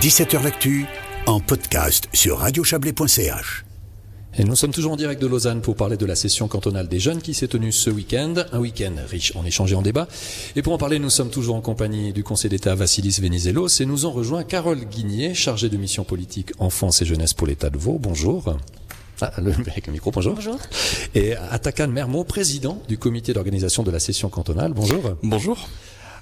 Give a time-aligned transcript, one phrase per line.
[0.00, 0.86] 17h L'actu
[1.26, 3.64] en podcast sur radiochablais.ch.
[4.38, 7.00] Et nous sommes toujours en direct de Lausanne pour parler de la session cantonale des
[7.00, 8.34] jeunes qui s'est tenue ce week-end.
[8.52, 10.06] Un week-end riche en échanges et en débats.
[10.54, 13.86] Et pour en parler, nous sommes toujours en compagnie du conseiller d'État Vassilis Venizelos et
[13.86, 17.78] nous en rejoint Carole Guigné, chargée de mission politique enfance et jeunesse pour l'État de
[17.78, 17.98] Vaud.
[18.00, 18.56] Bonjour.
[19.20, 20.34] Ah, le, avec le micro, bonjour.
[20.34, 20.60] Bonjour.
[21.16, 24.74] Et Atakan Mermo, président du comité d'organisation de la session cantonale.
[24.74, 25.16] Bonjour.
[25.24, 25.68] Bonjour.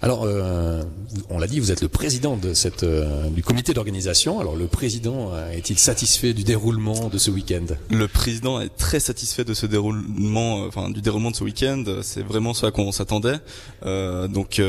[0.03, 0.83] Alors, euh,
[1.31, 4.41] on l'a dit, vous êtes le président de cette, euh, du comité d'organisation.
[4.41, 7.65] Alors, le président euh, est-il satisfait du déroulement de ce week-end?
[7.91, 11.83] Le président est très satisfait de ce déroulement, euh, enfin du déroulement de ce week-end.
[12.03, 13.39] C'est vraiment ce à quoi on s'attendait.
[13.85, 14.61] Euh, donc,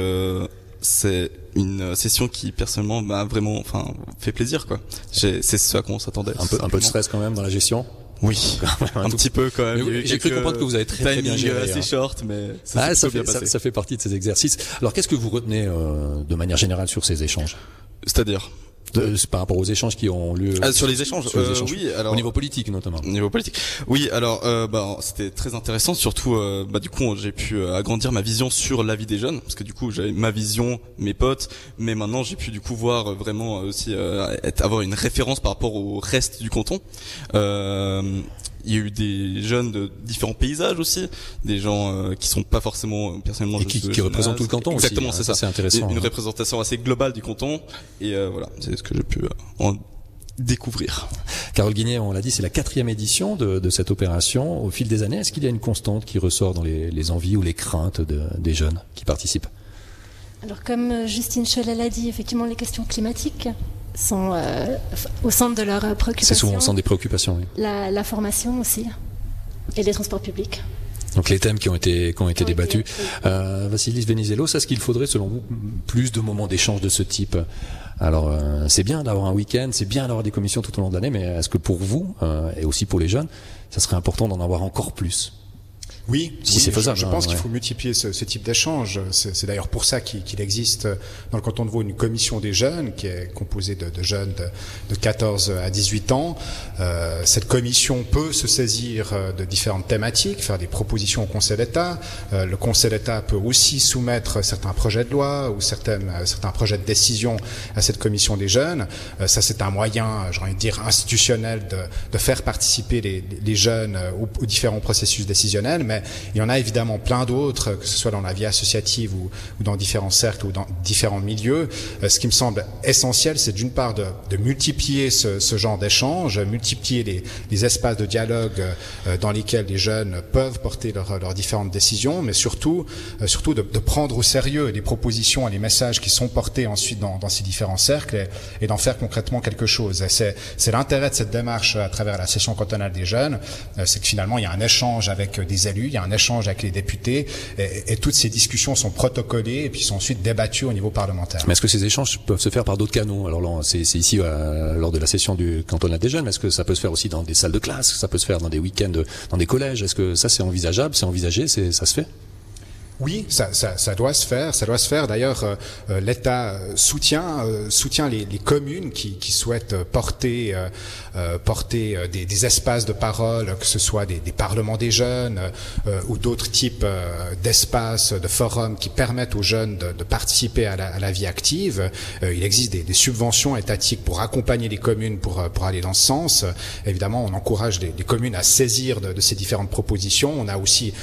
[0.80, 4.80] c'est une session qui personnellement m'a vraiment, enfin, fait plaisir quoi.
[5.12, 6.34] C'est ce à quoi on s'attendait.
[6.40, 7.86] Un peu, un peu de stress quand même dans la gestion?
[8.22, 8.60] Oui,
[8.96, 10.02] un, petit peu quand même.
[10.04, 11.62] J'ai cru comprendre que vous avez très, très bien géré.
[11.62, 11.82] assez hein.
[11.82, 14.58] short, mais ça, ah, ça, fait, ça, ça, fait partie de ces exercices.
[14.82, 17.58] Alors, qu'est-ce que vous retenez euh, de manière générale sur ces échanges?
[18.06, 18.50] C'est-à-dire?
[18.94, 21.66] De, par rapport aux échanges qui ont lieu ah, sur les échanges, sur les euh,
[21.70, 23.00] oui alors au niveau politique notamment.
[23.04, 23.58] Au niveau politique.
[23.88, 27.76] Oui alors euh, bah c'était très intéressant surtout euh, bah du coup j'ai pu euh,
[27.76, 30.80] agrandir ma vision sur la vie des jeunes parce que du coup j'avais ma vision
[30.98, 33.94] mes potes mais maintenant j'ai pu du coup voir vraiment aussi
[34.44, 36.80] être, avoir une référence par rapport au reste du canton
[38.68, 41.08] il y a eu des jeunes de différents paysages aussi,
[41.46, 44.50] des gens euh, qui sont pas forcément euh, personnellement et qui, qui représentent tout le
[44.50, 44.72] canton.
[44.74, 45.40] Exactement, aussi, c'est hein, ça.
[45.40, 45.90] C'est intéressant.
[45.90, 46.02] Une hein.
[46.04, 47.62] représentation assez globale du canton
[48.02, 49.30] et euh, voilà, c'est ce que j'ai pu euh,
[49.60, 49.76] en
[50.38, 51.08] découvrir.
[51.56, 54.64] Carole Guinet, on l'a dit, c'est la quatrième édition de, de, cette opération.
[54.64, 57.12] Au fil des années, est-ce qu'il y a une constante qui ressort dans les, les
[57.12, 59.48] envies ou les craintes de, des jeunes qui participent?
[60.44, 63.50] Alors, comme Justine Cholet l'a dit, effectivement, les questions climatiques
[63.98, 64.78] sont euh,
[65.24, 66.36] au centre de leurs préoccupations.
[66.36, 67.46] C'est souvent au centre des préoccupations, oui.
[67.58, 68.86] La, la formation aussi
[69.76, 70.62] et les transports publics.
[71.16, 72.84] Donc les thèmes qui ont été qui ont été débattus.
[73.26, 75.42] Euh, Vassilis Venizelos, est-ce qu'il faudrait selon vous
[75.88, 77.36] plus de moments d'échange de ce type?
[78.00, 80.90] Alors euh, c'est bien d'avoir un week-end, c'est bien d'avoir des commissions tout au long
[80.90, 83.28] de l'année, mais est-ce que pour vous euh, et aussi pour les jeunes,
[83.72, 85.34] ça serait important d'en avoir encore plus?
[86.10, 86.98] Oui, si oui, c'est faisable.
[86.98, 89.02] Je, je pense hein, qu'il faut multiplier ce, ce type d'échange.
[89.12, 90.88] C'est d'ailleurs pour ça qu'il qu existe
[91.32, 94.34] dans le canton de Vaud une commission des jeunes qui est composée de, de jeunes
[94.38, 94.46] de,
[94.90, 96.38] de, 14 à 18 ans.
[96.80, 102.00] Euh, cette commission peut se saisir de différentes thématiques, faire des propositions au Conseil d'État.
[102.32, 106.78] Euh, le Conseil d'État peut aussi soumettre certains projets de loi ou certaines, certains projets
[106.78, 107.38] de décision
[107.76, 108.88] à cette commission des jeunes.
[109.20, 111.78] Euh, ça, c'est un moyen, j'ai envie de dire, institutionnel de,
[112.12, 115.84] de faire participer les, les jeunes aux, aux différents processus décisionnels.
[115.84, 115.97] Mais
[116.34, 119.30] il y en a évidemment plein d'autres, que ce soit dans la vie associative ou,
[119.60, 121.70] dans différents cercles ou dans différents milieux.
[122.04, 124.06] Euh, ce qui me semble essentiel, c'est d'une part de,
[124.38, 128.62] multiplier ce, genre d'échanges, multiplier les, espaces de dialogue
[129.08, 132.86] euh, dans lesquels les jeunes peuvent porter leurs leur différentes décisions, mais surtout,
[133.22, 137.00] euh, surtout de, prendre au sérieux les propositions et les messages qui sont portés ensuite
[137.00, 140.06] dans, ces différents cercles et, et d'en faire concrètement quelque chose.
[140.08, 143.40] C'est l'intérêt de cette démarche à travers la session cantonale des jeunes,
[143.86, 146.12] c'est que finalement il y a un échange avec des élus, il y a un
[146.12, 147.28] échange avec les députés
[147.58, 151.44] et, toutes ces discussions sont protocolées et puis sont ensuite débattues au niveau parlementaire.
[151.48, 154.76] Mais est-ce que ces échanges peuvent se faire par d'autres canaux Alors c'est ici euh,
[154.76, 156.92] lors de la session du cantonat des jeunes, mais est-ce que ça peut se faire
[156.92, 157.94] aussi dans des salles de classe?
[157.96, 158.92] Ça peut se faire dans des week-ends,
[159.30, 159.84] dans des collèges?
[159.84, 160.96] Est-ce que ça c'est envisageable?
[160.96, 161.48] C'est envisagé?
[161.48, 162.08] Ça se fait?
[163.00, 164.56] Oui, ça, ça, ça, doit se faire.
[164.56, 165.08] Ça doit se faire.
[165.08, 170.56] D'ailleurs, euh, l'État soutient euh, soutient les, les, communes qui, qui souhaitent porter
[171.16, 175.40] euh, porter des, espaces de parole, que ce soit des, des parlements des jeunes
[176.08, 176.86] ou d'autres types
[177.42, 181.26] d'espaces, de forums qui permettent aux jeunes de, de participer à la, à la, vie
[181.26, 181.90] active.
[182.22, 186.04] il existe des, des, subventions étatiques pour accompagner les communes pour pour aller dans ce
[186.04, 186.46] sens.
[186.86, 190.34] Évidemment, on encourage les, communes à saisir de, de, ces différentes propositions.
[190.40, 190.94] On a aussi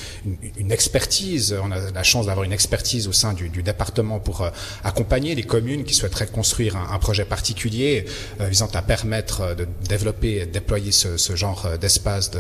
[0.57, 1.57] une, expertise.
[1.95, 4.51] La chance d'avoir une expertise au sein du, du département pour euh,
[4.85, 8.07] accompagner les communes qui souhaiteraient construire un, un projet particulier
[8.41, 12.31] euh, visant à permettre de développer et de déployer ce, ce genre d'espace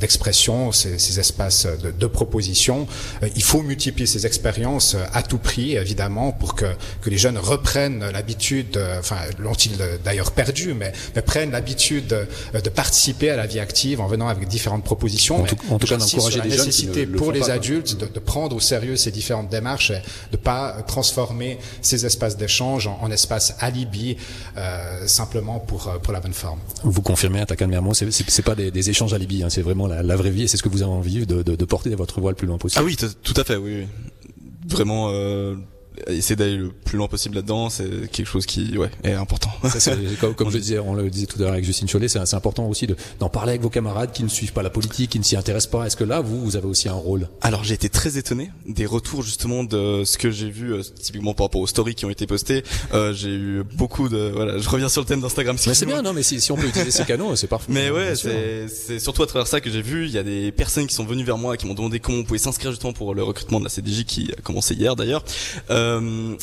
[0.00, 2.86] d'expression, de, ces, ces, espaces de, de proposition.
[3.22, 6.66] Euh, il faut multiplier ces expériences à tout prix, évidemment, pour que,
[7.00, 12.70] que les jeunes reprennent l'habitude, enfin, l'ont-ils d'ailleurs perdu, mais, mais prennent l'habitude de, de,
[12.70, 15.42] participer à la vie active en venant avec différentes propositions.
[15.42, 17.46] En tout, en tout cas, d'encourager la les nécessité jeunes qui le, pour le les
[17.46, 20.00] pas, adultes de, de prendre sérieux ces différentes démarches et
[20.30, 24.16] de pas transformer ces espaces d'échange en, en espaces alibi
[24.56, 26.58] euh, simplement pour pour la bonne forme.
[26.84, 30.02] Vous confirmez, Atakan Mermo, c'est c'est pas des, des, échanges alibi, hein, c'est vraiment la,
[30.02, 32.20] la, vraie vie et c'est ce que vous avez envie de, de, de, porter votre
[32.20, 32.82] voix le plus loin possible.
[32.82, 33.80] Ah oui, tout à fait, oui.
[33.80, 33.86] oui.
[34.66, 35.10] Vraiment.
[35.12, 35.56] Euh
[36.06, 39.50] essayer d'aller le plus loin possible là-dedans, c'est quelque chose qui ouais est important.
[39.78, 42.34] Ça, comme, comme je disais, on le disait tout à l'heure avec Justine Chollet, c'est
[42.34, 42.86] important aussi
[43.18, 45.70] d'en parler avec vos camarades qui ne suivent pas la politique, qui ne s'y intéressent
[45.70, 45.86] pas.
[45.86, 47.28] Est-ce que là, vous, vous avez aussi un rôle?
[47.40, 51.34] Alors j'ai été très étonné des retours justement de ce que j'ai vu euh, typiquement
[51.34, 52.62] par rapport aux stories qui ont été postées.
[52.94, 55.56] Euh, j'ai eu beaucoup de voilà, je reviens sur le thème d'Instagram.
[55.66, 57.66] Mais c'est bien, non Mais si, si on peut utiliser ces canaux, c'est parfait.
[57.68, 60.06] Mais ouais, c'est surtout à travers ça que j'ai vu.
[60.06, 62.24] Il y a des personnes qui sont venues vers moi qui m'ont demandé comment on
[62.24, 65.24] pouvait s'inscrire justement pour le recrutement de la CDJ qui a commencé hier d'ailleurs.
[65.70, 65.81] Euh,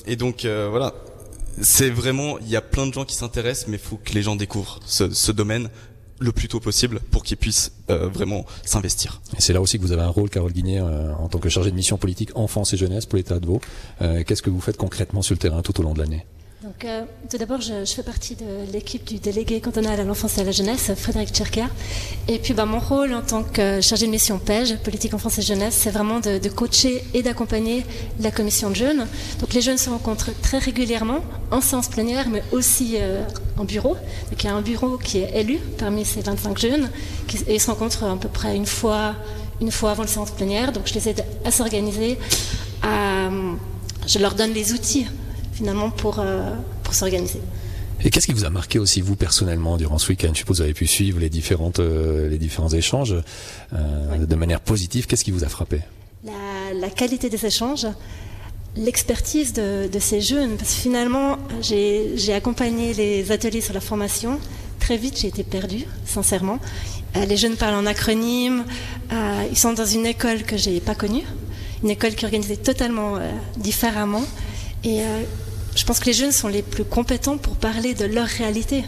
[0.06, 0.94] et donc euh, voilà,
[1.62, 4.22] c'est vraiment, il y a plein de gens qui s'intéressent, mais il faut que les
[4.22, 5.70] gens découvrent ce, domaine
[6.20, 9.22] le plus tôt possible pour qu'ils puissent euh, vraiment s'investir.
[9.38, 11.50] Et c'est là aussi que vous avez un rôle, Carole Guinet, euh, en tant que
[11.50, 13.62] chargée de mission politique enfance et jeunesse pour l'État de Vaud.
[14.02, 16.26] Euh, Qu'est-ce que vous faites concrètement sur le terrain tout au long de l'année?
[16.86, 20.44] Euh, tout d'abord, je, fais partie de l'équipe du délégué cantonal à l'enfance et à
[20.44, 21.66] la jeunesse, Frédéric Tcherker.
[22.28, 25.42] Et puis, bah, mon rôle en tant que chargé de mission PEJ, politique enfance et
[25.42, 27.86] jeunesse, c'est vraiment de, coacher et d'accompagner
[28.20, 29.08] la commission de jeunes.
[29.40, 31.20] Donc, les jeunes se rencontrent très régulièrement
[31.52, 33.24] en séance plénière, mais aussi euh,
[33.58, 33.96] en bureau.
[34.30, 36.90] Donc, il y a un bureau qui est élu parmi ces 25 jeunes,
[37.48, 39.16] et ils se rencontrent à peu près une fois,
[39.62, 40.72] une fois avant la séance plénière.
[40.72, 42.18] Donc, je les aide à s'organiser.
[44.08, 45.06] Je leur donne les outils
[45.60, 47.42] finalement pour, euh, pour s'organiser.
[48.02, 50.30] Et qu'est-ce qui vous a marqué aussi vous personnellement durant ce week-end?
[50.32, 53.14] Je suppose que vous avez pu suivre les différentes euh, les différents échanges
[53.74, 55.06] euh, de manière positive.
[55.06, 55.82] Qu'est-ce qui vous a frappé?
[56.24, 56.32] La,
[56.74, 57.88] la, qualité des échanges,
[58.78, 60.56] l'expertise de, de, ces jeunes.
[60.56, 64.40] Parce que finalement, j'ai accompagné les ateliers sur la formation.
[64.80, 66.60] Très vite, j'ai été perdue, sincèrement.
[67.18, 68.64] Euh, les jeunes parlent en acronyme.
[69.52, 71.26] Ils sont dans une école que j'ai pas connue,
[71.84, 73.18] une école qui est organisée totalement
[73.58, 74.24] différemment.
[74.86, 75.02] Et
[75.76, 78.84] je pense que les jeunes sont les plus compétents pour parler de leur réalité.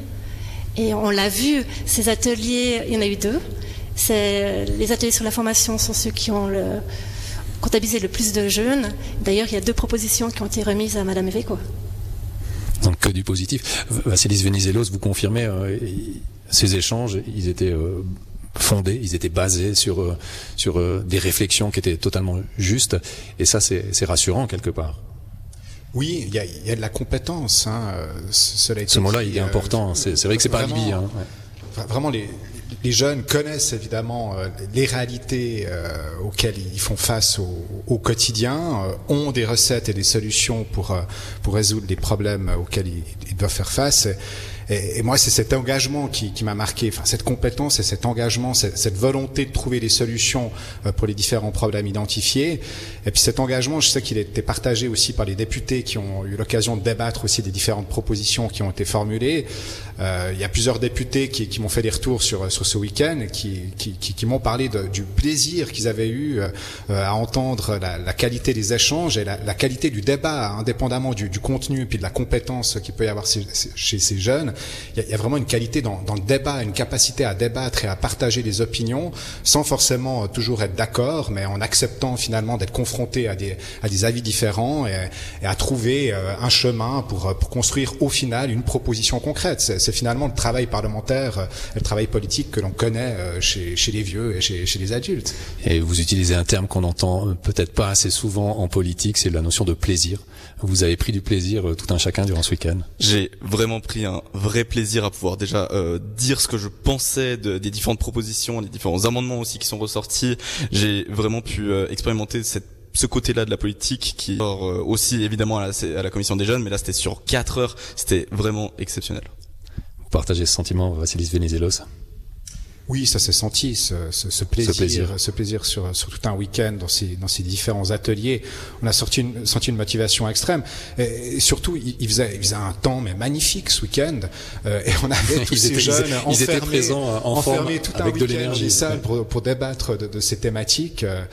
[0.77, 3.39] Et on l'a vu, ces ateliers, il y en a eu deux.
[4.09, 6.49] Les ateliers sur la formation sont ceux qui ont
[7.61, 8.89] comptabilisé le plus de jeunes.
[9.23, 11.57] D'ailleurs, il y a deux propositions qui ont été remises à Madame Eveco.
[12.83, 13.85] Donc que du positif.
[14.05, 15.77] Vassilis Venizelos, vous confirmez, euh,
[16.49, 18.03] ces échanges, ils étaient euh,
[18.57, 20.17] fondés, ils étaient basés sur, euh,
[20.55, 22.97] sur des réflexions qui étaient totalement justes.
[23.39, 24.99] Et ça, c'est rassurant quelque part.
[25.93, 27.67] Oui, il y a, y a de la compétence.
[27.67, 27.93] Hein.
[28.29, 29.93] Cela Ce mot-là, il est important.
[29.95, 30.91] C'est vrai que c'est pas alibi.
[30.91, 31.09] Hein.
[31.15, 31.83] Ouais.
[31.87, 32.29] Vraiment, les,
[32.83, 35.89] les jeunes connaissent évidemment euh, les réalités euh,
[36.23, 40.97] auxquelles ils font face au, au quotidien, euh, ont des recettes et des solutions pour,
[41.43, 44.07] pour résoudre les problèmes auxquels ils, ils doivent faire face.
[44.07, 44.15] Et,
[44.71, 48.53] et moi, c'est cet engagement qui, qui m'a marqué, enfin cette compétence et cet engagement,
[48.53, 50.51] cette, cette, volonté de trouver des solutions
[50.95, 52.61] pour les différents problèmes identifiés.
[53.05, 55.97] Et puis cet engagement, je sais qu'il a été partagé aussi par les députés qui
[55.97, 59.45] ont eu l'occasion de débattre aussi des différentes propositions qui ont été formulées.
[59.99, 62.77] Euh, il y a plusieurs députés qui, qui m'ont fait des retours sur, sur ce
[62.77, 66.49] week-end, qui, qui, qui m'ont parlé de, du plaisir qu'ils avaient eu euh,
[66.89, 71.29] à entendre la, la, qualité des échanges et la, la qualité du débat, indépendamment du,
[71.29, 74.53] du, contenu puis de la compétence qu'il peut y avoir chez ces jeunes.
[74.95, 77.25] Il y, a, il y, a, vraiment une qualité dans, dans, le débat, une capacité
[77.25, 79.11] à débattre et à partager des opinions
[79.43, 84.05] sans forcément toujours être d'accord, mais en acceptant finalement d'être confronté à des, à des
[84.05, 85.09] avis différents et,
[85.41, 89.61] et à trouver euh, un chemin pour, pour construire au final une proposition concrète.
[89.61, 94.35] C'est finalement le travail parlementaire, le travail politique que l'on connaît chez, chez, les vieux
[94.35, 95.33] et chez, chez, les adultes.
[95.65, 99.41] Et vous utilisez un terme qu'on entend peut-être pas assez souvent en politique, c'est la
[99.41, 100.19] notion de plaisir.
[100.61, 102.77] Vous avez pris du plaisir tout un chacun durant ce week-end?
[102.99, 107.37] J'ai vraiment pris un vrai plaisir à pouvoir déjà euh, dire ce que je pensais
[107.37, 110.37] de, des différentes propositions, des différents amendements aussi qui sont ressortis.
[110.71, 115.23] J'ai vraiment pu euh, expérimenter cette ce côté-là de la politique qui sort euh, aussi
[115.23, 118.27] évidemment à la, à la commission des jeunes, mais là c'était sur 4 heures, c'était
[118.31, 119.23] vraiment exceptionnel.
[120.11, 121.83] Partager ce sentiment, Vassilis Venizelos?
[122.91, 126.27] Oui, ça s'est senti, ce, ce, ce, plaisir, ce, plaisir, ce plaisir sur, sur tout
[126.27, 128.41] un week-end dans ces, dans ces différents ateliers.
[128.83, 130.61] On a sorti une, senti une motivation extrême.
[130.97, 134.19] Et, et surtout, il, il, faisait, il faisait un temps mais magnifique ce week-end.
[134.65, 137.31] Euh, et on avait tous ils ces étaient, jeunes ils, enfermés, ils étaient présents en
[137.31, 138.97] enfermés tout avec un de les salles ouais.
[138.97, 141.03] pour, pour débattre de, de ces thématiques.
[141.03, 141.23] Euh,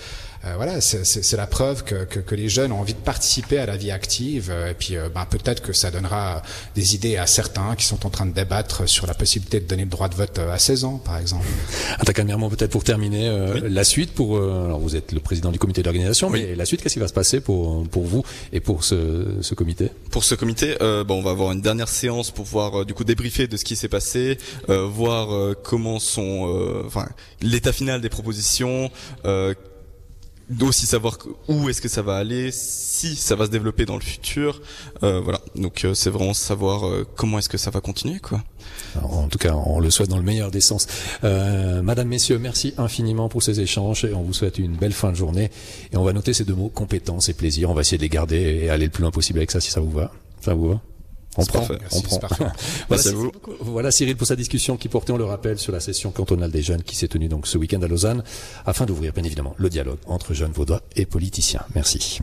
[0.45, 3.67] euh, voilà, c'est la preuve que, que, que, les jeunes ont envie de participer à
[3.67, 4.55] la vie active.
[4.71, 6.43] Et puis, euh, ben, peut-être que ça donnera
[6.77, 9.83] des idées à certains qui sont en train de débattre sur la possibilité de donner
[9.83, 11.47] le droit de vote à 16 ans, par exemple.
[11.99, 13.61] Attaque Mirmont, peut-être pour terminer, euh, oui.
[13.69, 14.37] la suite pour.
[14.37, 16.45] alors, vous êtes le président du comité d'organisation, oui.
[16.47, 19.55] mais la suite, qu'est-ce qui va se passer pour pour vous et pour ce, ce
[19.55, 19.91] comité?
[20.13, 23.49] Pour ce comité, bon, on va avoir une dernière séance pour voir du coup débriefer
[23.49, 27.09] de ce qui s'est passé, voir comment sont, enfin,
[27.43, 28.91] l'état final des propositions
[30.61, 34.03] aussi savoir où est-ce que ça va aller, si ça va se développer dans le
[34.03, 34.61] futur.
[35.03, 38.43] Euh, voilà, donc euh, c'est vraiment savoir euh, comment est-ce que ça va continuer, quoi.
[39.03, 40.87] en tout cas, on le souhaite dans le meilleur des sens.
[41.25, 45.11] Euh, Madame, Messieurs, merci infiniment pour ces échanges et on vous souhaite une belle fin
[45.11, 45.51] de journée.
[45.93, 47.71] Et on va noter ces deux mots, compétence et plaisir.
[47.71, 49.71] On va essayer de les garder et aller le plus loin possible avec ça, si
[49.71, 50.13] ça vous va.
[50.41, 50.81] Ça vous va?
[51.39, 51.79] On prend, parfait.
[51.93, 52.19] on prend.
[52.89, 53.33] voilà, vous.
[53.61, 56.63] voilà Cyril pour sa discussion qui portait, on le rappelle, sur la session cantonale des
[56.63, 58.23] jeunes qui s'est tenue donc ce week-end à Lausanne,
[58.67, 61.63] afin d'ouvrir bien évidemment le dialogue entre jeunes vaudois et politiciens.
[61.75, 62.21] Merci.